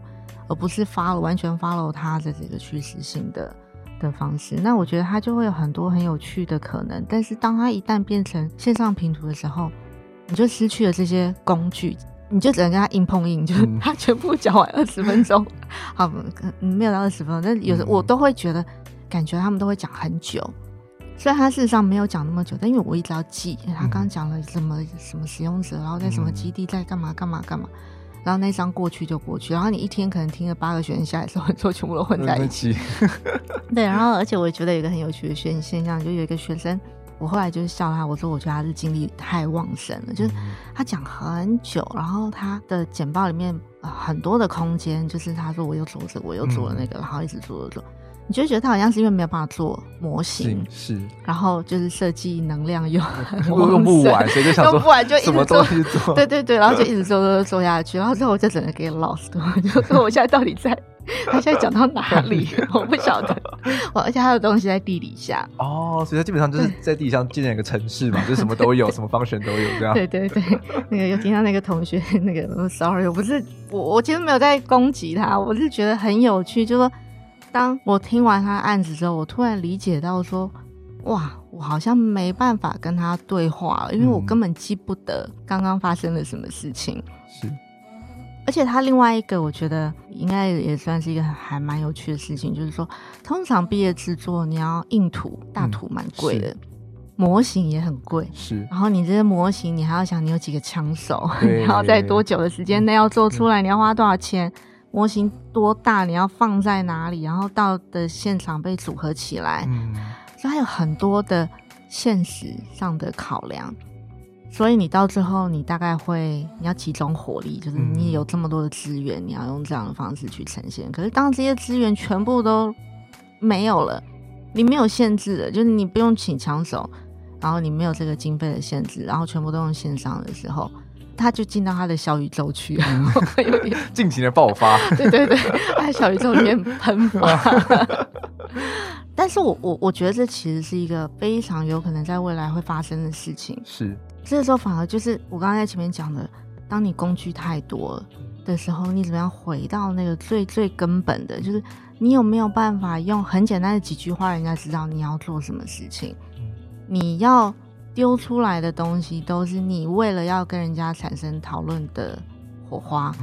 [0.48, 3.54] 而不是 follow 完全 follow 他的这个叙事性的。
[4.00, 7.04] 的方式，那我觉得它就会有很多很有趣的可能。
[7.08, 9.70] 但是，当它一旦变成线上拼图的时候，
[10.26, 11.96] 你就失去了这些工具，
[12.28, 16.12] 你就只能跟他硬碰硬，就是他全部讲完二十分钟， 嗯、好，
[16.58, 17.42] 没有到二十分钟。
[17.42, 18.64] 但有时我都会觉得，
[19.08, 20.42] 感觉他们都会讲很久。
[21.16, 27.68] 虽然他事实上没有讲那么久，但因为我一直要记他刚刚讲了什么什么使用者，然后在什么基地在干嘛干嘛干嘛。
[28.24, 32.76] 然后那张过去就过去，然后你一天可能听了八个学生下来之后，就全部都混在一起。
[33.74, 36.78] 对，然后而且我觉得有一个很有趣的现现象，就有一个学生，
[37.18, 40.34] 我后来就是笑他，我说我觉得他是精力太旺盛了，就是
[40.74, 47.84] 他讲很久，然后他的简报里面很多的空间，就是他说我又做这个，我又做了那个，然后一直做做做。
[48.30, 53.02] 你就觉得他好像是因为没有办法做模型，是， 然后就是设计能量又
[53.48, 60.70] 用不完，所以就想说用不完就一直做，做 对对对，然后就一直做做做下去，然后之后我就整个给 lost，我就说我现在到底在，
[61.26, 62.46] 他现在讲到哪里？
[62.72, 63.36] 我不晓得，
[63.92, 69.92] 我而且他的东西在地底下哦，所以他基本上就是在地上建了一个城市嘛，就什么都有，什么方选都有这样。
[69.92, 70.40] 对对对，
[70.88, 76.88] 那个有听到那个同学那个，sorry，我不是我我其实没有在攻击他，我是觉得很有趣，就说。
[77.52, 80.50] 当我听完他的案子之后，我突然理解到说，
[81.04, 87.02] 哇，我好像没办法跟他对话了，因为我根本记不得刚刚发生了什么事情。
[87.28, 87.50] 是，
[88.46, 92.88] 而且他另外一个，我觉得应该也算是一个还蛮有趣的事情，就是说，
[93.24, 96.54] 通常毕业制作你要印图，大图蛮贵的，
[97.16, 98.28] 模型也很贵。
[98.32, 104.52] 是，然后你这些模型，你还要想你有几个枪手，你要 在多久的时间内要做出来，你要花多少钱？
[104.90, 106.04] 模型多大？
[106.04, 107.22] 你要放在哪里？
[107.22, 109.94] 然后到的现场被组合起来，嗯，
[110.36, 111.48] 所以还有很多的
[111.88, 113.74] 现实上的考量。
[114.52, 120.90] 所以你到最后，你大概会你要集中火力，就是你有这么多的资源，你要用这样的方式去呈现。
[120.90, 122.74] 可是当这些资源全部都
[123.38, 124.02] 没有了，
[124.52, 126.90] 你没有限制的，就是你不用请枪手，
[127.40, 130.68] 然后你没有这个经费的限制，然后全部都用线上的时候。
[131.20, 132.80] 他就进到他的小宇宙去，
[133.92, 134.78] 尽情的爆发。
[134.96, 135.36] 对对对，
[135.76, 137.38] 他在小宇宙里面喷发。
[139.14, 143.60] 但是我我我觉得这其实是一个非常有可能在未来会发生的事情。
[143.66, 146.28] 是，这个时候反而就是我刚刚在前面讲的，
[146.66, 148.02] 当你工具太多
[148.46, 151.62] 的时候，你怎么样回到那个最最根本的，就是
[151.98, 156.16] 你有没有办法用很简单的几句话，人家知道你要做什么事情？
[156.88, 157.54] 你要。
[157.94, 162.18] 丢出来的东西都是你为了要跟人家产生讨论的
[162.68, 163.14] 火花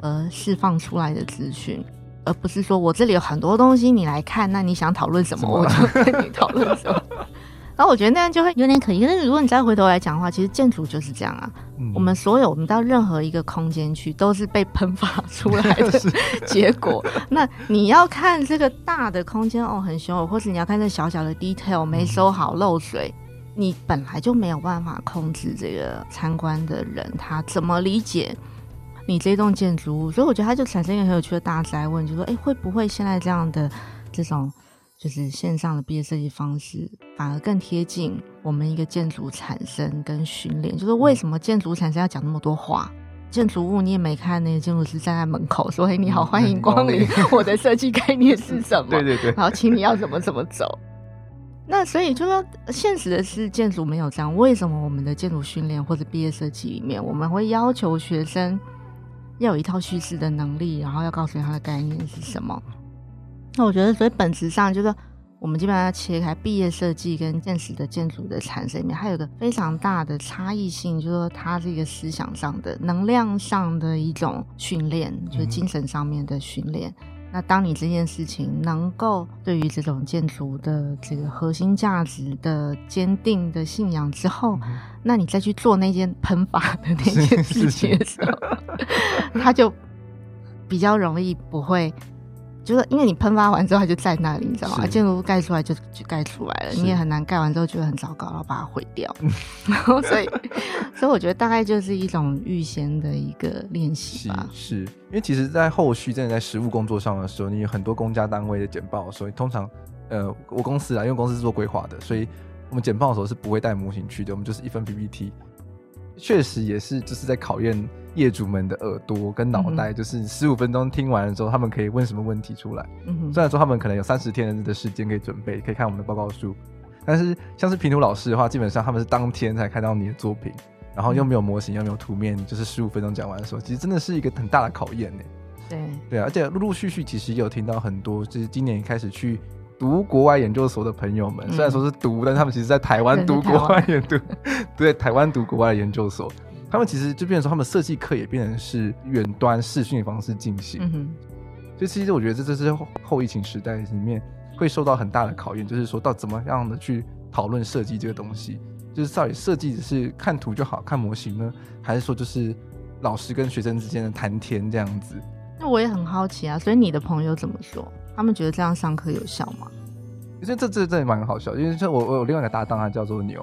[0.00, 1.84] 而释放出来的资讯，
[2.24, 7.02] 而不是说我这里有很多东西你来看，那你想讨论什么我就跟你讨论什么。
[7.76, 9.06] 然后我觉得那样就会有点可疑。
[9.06, 11.48] 但是如果你再回头来讲的话，其实建筑就是这样啊。
[11.94, 15.92] 我们所有我们到任何一个空间去，都是被喷发出来的
[16.44, 17.04] 结果。
[17.28, 23.14] 那你要看这个大的空间哦，很凶，或是你要看这小小的 detail 没收好漏水。
[23.60, 28.32] 你本来就没有办法控制这个参观的人他怎么理解，
[29.04, 33.68] 你这栋建筑物，所以我觉得它就产生一个很有趣的大灾问，就说，哎，会不会现在这样的
[34.12, 34.48] 这种
[34.96, 40.76] 就是线上的毕业设计方式，反而更贴近我们一个建筑产生跟训练？
[40.76, 42.88] 就是为什么建筑产生要讲那么多话？
[43.28, 50.78] 建筑物你也没看，那个建筑师站在门口说：“哎，你好， 欢迎光临， 我的设计概念是什么？”对对对，然后请你要怎么怎么走。
[51.70, 54.34] 那所以就说，现实的是建筑没有这样。
[54.34, 58.58] 为什么我们的建筑训练或者毕业设计里面，我们会要求学生
[59.38, 62.60] 要有一套叙事的能力，然后要告诉你他的概念是什么？
[63.56, 64.94] 那我觉得，所以本质上就是
[65.40, 76.92] 我们基本上要切开毕业设计跟现实的建筑的产生里面，还有个非常大的差异性，就是说它是一个思想上的、能量上的一种训练，就是精神上面的训练。
[77.30, 88.32] 那当你这件事情能够对于这种建筑的这个核心价值的坚定的信仰之后，嗯、那你再去做那件喷发的那件事情的时候，
[89.40, 89.72] 它就
[90.66, 91.92] 比较容易不会。
[92.68, 94.86] 就是因为你喷发完之后，它就在那里，你知道吗？
[94.86, 99.10] 建筑物盖出来就就盖出来了，你也很难盖完之后觉得很糟糕，然后把它毁掉。
[99.66, 100.28] 然后所以，
[100.94, 104.46] 所以我觉得大概就是一种预先的一个练习吧。
[104.52, 109.66] 是，是因为其实，在后续真的在实务工作上的时候，你有很多公家单位的简报，所以通常，
[110.10, 112.28] 呃，我公司啊，因为公司是做规划的，所以
[112.68, 115.32] 我们简报的时候是不会带模型去的，我们就是一份 PPT。
[116.18, 122.86] 确实也是，就是在考验业主们的耳朵跟脑袋，就是十五分钟听完了之后，他们可以问什么问题出来。
[123.06, 126.54] 嗯，虽然说他们可能有三十天的时间可以准备，可以看我们的报告书，
[127.04, 130.52] 但是像是平图老师的话，基本上他们是当天才看到你的作品，
[130.94, 135.22] 然后又没有模型，又没有图面，就是十五分钟讲完的时候，其实真的是一个很大的考验呢。
[135.68, 135.78] 对
[136.10, 139.40] 对啊，而且陆陆续续其实也有听到很多，就是今年开始去。
[139.80, 144.18] 读国外研究所的朋友们，虽然说是读，嗯、但他们其实在台湾读国外研读，
[144.76, 146.28] 对，台湾读国外研究所，
[146.70, 150.80] 他们其实就变成说，他们设计课也变成是远端视讯的方式进行。
[150.82, 151.08] 嗯哼，
[151.78, 154.22] 所以其实我觉得这这是后疫情时代里面
[154.56, 158.60] 会受到很大的考验，就是说到怎么样的去讨论设计这个东西，
[158.92, 162.54] 就是到底设计只是看图就好，看模型呢，还是说就是
[163.00, 165.14] 老师跟学生之间的谈天这样子？
[165.58, 167.90] 那我也很好奇啊，所以你的朋友怎么说？
[168.14, 169.68] 他们觉得这样上课有效吗？
[170.40, 173.40] 其实这这这也蛮好笑，因为这我我有另外一个搭档，他叫做牛，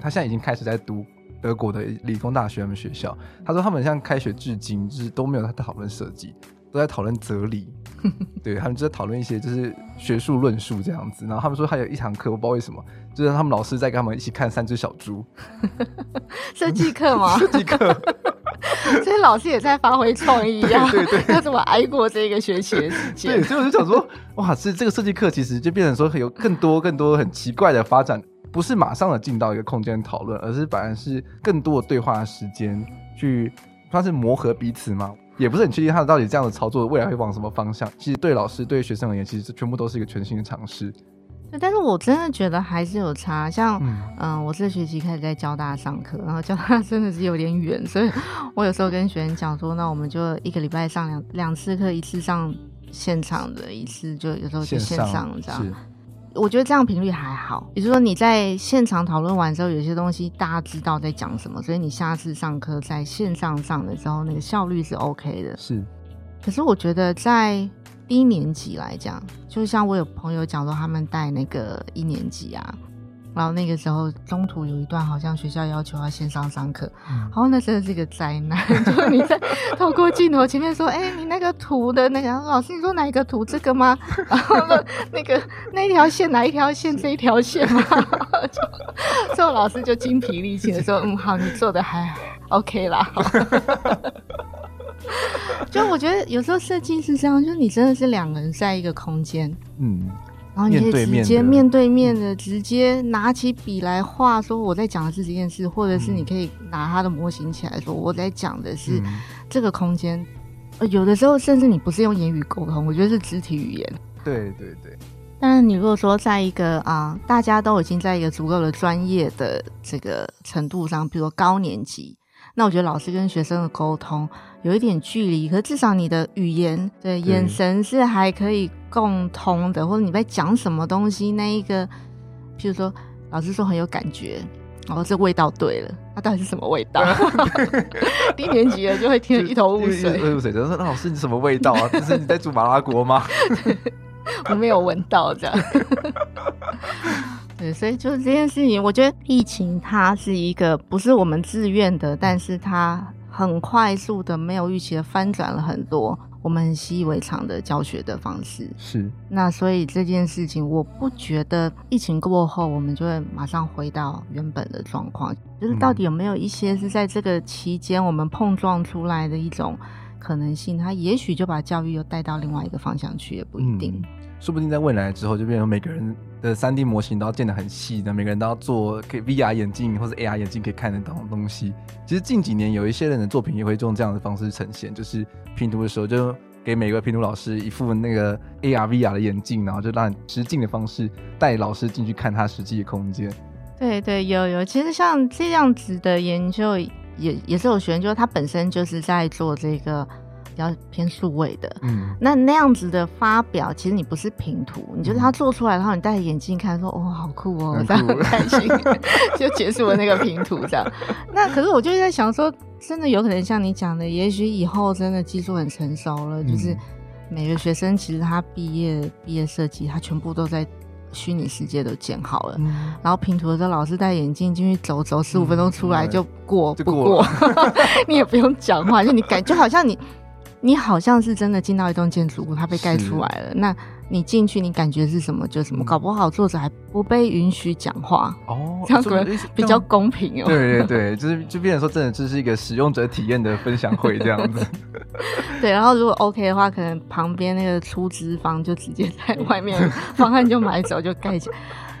[0.00, 1.04] 他现在已经开始在读
[1.44, 3.14] 德国的理工大学他们学校。
[3.44, 6.34] 他说他们像开学至今就是都没有在讨论设计，
[6.72, 7.68] 都在讨论哲理。
[8.42, 11.26] 对，他们就在讨论一些就是学术论述这样子。
[11.26, 12.82] 然后他们说还有一堂课，我不知道为什么，
[13.14, 15.22] 就是他们老师在跟他们一起看三只小猪。
[16.54, 17.36] 设计课吗？
[17.38, 17.78] 设计课。
[19.02, 23.32] 所以老师也在发挥创意呀，对对对，要怎么挨过这个学期的时间？
[23.32, 28.22] 对，所以我就想说，哇，是这个设计课其实就变成说有更多更多很奇怪的发展，
[28.54, 32.86] 不是马上的进到一个空间讨论，而是反而是更多的对话的时间
[33.18, 33.52] 去，
[33.90, 35.12] 算是磨合彼此嘛。
[35.38, 37.90] 也不是很确定他到底这样的操作未来会往什么方向。
[37.98, 40.94] 其实对老师对学生而言，其实全部都是一个全新的尝试。
[41.60, 48.08] 但是我真的觉得还是有差，像嗯、呃，我这学期开始在交大上课，然后交大真的是有点远，所以
[48.54, 52.54] 我有时候跟学生讲说，那我们就一个礼拜上两两次课，一次上
[52.92, 55.66] 现场的，一次就有时候就线上这样。
[56.34, 65.56] 我觉得这样频率还好，也就是说你在现场讨论完之后，有些东西大家知道在讲什么，所以你下次上课在线上上的时候，那个效率是 OK 的。
[65.56, 65.84] 是，
[66.42, 67.68] 可是我觉得在。
[68.06, 69.18] 低年级来讲，
[69.48, 72.74] 就像我有朋友讲说，他们带那个一年级啊，
[73.34, 79.38] 然后那个时候中途有一段好像学校要求要线上上课，嗯、然后那真的是一个灾难， 就是你在
[79.76, 83.98] 透过镜头前面说，哎、欸，你那个图的那个老师，你说哪一个图这个吗？
[84.30, 87.82] 然后呢，那个那条线哪一条线这一条线吗？
[89.34, 92.14] 最后老师就精疲力尽的说，嗯，好，你做的还
[92.50, 93.10] OK 啦。
[95.70, 100.08] 就我觉得有时候设计是这样，就是你真的是两个人在一个空间，嗯，
[100.54, 109.02] 然后你可以直接面对面的直接拿起笔来画，说我在讲的是这件事，或者是你可以拿他的模型起来说我在讲的是
[109.50, 110.24] 这个空间。
[110.78, 113.92] 呃有的时候甚至你不是用言语沟通，我觉得是肢体语言。
[114.24, 114.96] 对对对。
[115.40, 122.16] 但是你如果说在一个啊，大家都已经在一个足够的专业的这个程度上，比如说高年级。
[122.54, 124.28] 那我觉得老师跟学生的沟通
[124.62, 131.84] 有一点距离，可是至少你的语言、对眼神是还可以共通的，或者你在讲什么东西，那一个，
[132.56, 132.94] 譬如说
[133.30, 134.40] 老师说很有感觉，
[134.86, 137.02] 然后这味道对了，它到底是什么味道？
[138.36, 140.52] 低年级的就会听得一头雾水，雾水。
[140.52, 141.88] 就说那老师你什么味道啊？
[141.92, 143.24] 这是你在煮麻辣锅吗？
[144.48, 145.58] 我没有闻到这样。
[147.58, 158.68] 对，所以就是这件事情，我觉得疫情它是一个不是我们自愿的，但是它很快速的、没有预期的翻转了很多我们习以为常的教学的方式。
[158.76, 165.34] 是，那所以这件事情，我不觉得疫情过后我们就会马上回到原本的状况。
[165.58, 169.74] 就是到底有没有一些是在这个期间我们碰撞出来的一种
[170.18, 170.76] 可能性？
[170.76, 173.94] 它也许就把教育又带到另外一个方向去，也不一定。
[173.94, 181.72] 嗯说不定在未来之后，就变成每个人的三 D 模型都要建得很细的，每个人都要做可以 VR 眼镜或者 AR 眼镜可以看得到的东西。
[182.04, 185.26] 其实近几年有一些人的作品也会用这样的方式呈现，就是
[185.56, 193.32] 拼图的时候就给每个拼图老师一副那个 AR VR 的眼镜，然后就让你实境的方式带老师进去看他实际的空间。
[193.78, 200.06] 对对，有有，其实像这样子的研究也也是有学生，就是他本身就是在做这个。
[200.54, 208.68] 比较偏数位的，嗯，那那样子的发表，其实你不是平图，你就是他做出来，然后你戴着眼镜看，说，哦，好酷哦，这样很开心，
[209.36, 210.86] 就结束了那个平图这样。
[211.32, 216.76] 那可是我就在想说，真的有可能像你讲的，也许以后真的技术很成熟了，就是
[217.28, 220.64] 每个学生其实他毕业毕业设计，他全部都在
[221.10, 227.26] 虚拟世界都建好了，嗯、然后拼图的时候，老师戴眼镜进去走走十五分钟出来就过，嗯、不过，
[228.06, 229.98] 你也不用讲话，就你感觉好像你。
[230.64, 233.52] 你好像是真的进到一栋建筑物，它被盖出来了。
[233.54, 233.76] 那
[234.08, 235.84] 你进去，你感觉是什么就什么。
[235.84, 240.46] 搞不好作者还不被允许讲话哦， 这样可能比较公平哦。
[240.46, 244.66] 对对对， 就是就变成说，真的这是一个使用者体验的分享会这样子。
[245.60, 249.78] 对，然后如果 OK 的话，可能旁边那个出资方就直接在外面
[250.14, 251.56] 方案就买走就盖起来。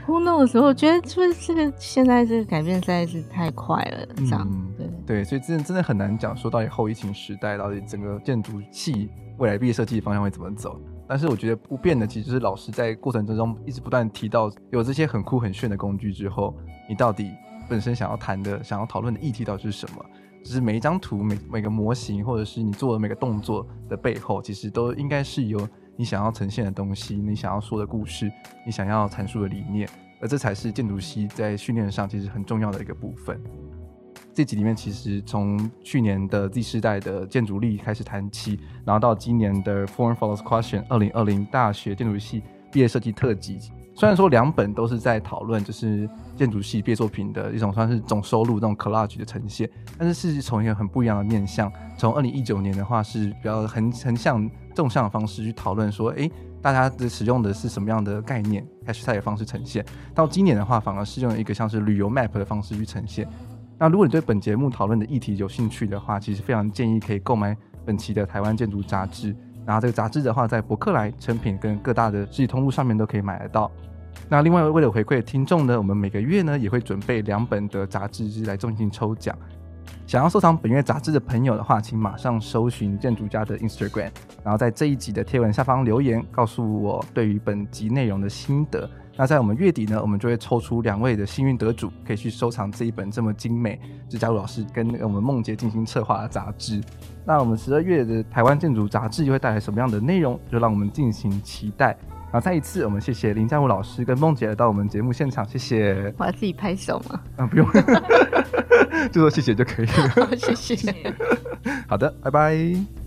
[0.06, 0.60] Who knows？
[0.60, 10.78] 我觉得就是这个现在这个改变实在是太快了，这样、嗯、对对，所以真的真的很难讲说到底后疫情时代到底整个建筑系未来毕业设计的方向会怎么走。
[11.08, 16.54] 但是我觉得不变的其实就是老师在过程之中一直不断提到有这些很酷很炫的工具之后，
[16.88, 17.30] 你到底
[17.68, 20.04] 本身想要谈的、想要讨论的议题到底是什么？
[20.44, 25.66] 就是每一张图、每每个模型，或者是你做的每个动作的背后，其实都应该是有。
[25.96, 28.30] 你想要呈现的东西，你想要说的故事，
[28.66, 29.88] 你想要阐述的理念，
[30.20, 33.40] 而这才是建筑系在训练上其实很重要的一个部分。
[34.32, 42.42] 这集里面其实从去年的 Z 世代的建筑力开始谈起，然后到今年的 Foreign Follows Question 二零二零大学建筑系
[42.72, 43.60] 毕业设计特辑。
[43.96, 51.70] 虽然说两本都是在讨论就是建筑系毕业作品的一种算是总收录这种 collage 的呈现，但是是从一个很不一样的面向。
[51.96, 56.30] 从二零一九年的话是比较横横向纵向的方式去讨论说，诶，
[56.60, 59.84] 大家的使用的是什么样的概念，HSA 的方式呈现。
[60.12, 63.28] 到今年的话，反而是用一个像是旅游 map 的方式去呈现。
[63.78, 69.36] 那如果你对本节目讨论的议题有兴趣的话，其实非常建议可以购买本期的台湾建筑杂志。
[69.66, 73.70] 然后这个杂志的话，在博客来、成品跟各大的实体通路上面都可以买得到。
[74.28, 79.36] 那另外为了回馈听众呢，我们每个月呢也会准备两本的杂志来进行抽奖。
[80.06, 84.10] 想要收藏本月杂志的朋友的话，请马上搜寻建筑家的 Instagram，
[84.42, 88.88] 然后在这一集的贴文下方留言，告诉我对于本集内容的心得。
[89.16, 96.80] 那在我们月底呢，我们就会抽出两位的幸运得主，可以去收藏这一本这么精美，是嘉如老师跟我们梦洁进行策划的杂志。
[97.24, 100.38] 那我们十二月的台湾建筑杂志又会带来什么样的内容？
[100.50, 101.96] 就让我们进行期待。
[102.32, 106.12] 然后再一次，我们谢谢林嘉武老师跟梦洁来到我们节目现场，谢谢。
[106.18, 107.20] 我要自己拍手吗？
[107.38, 107.66] 啊，不用，
[109.12, 110.08] 就说谢谢就可以了。
[110.08, 110.92] 好，谢谢。
[111.86, 113.03] 好的，拜拜。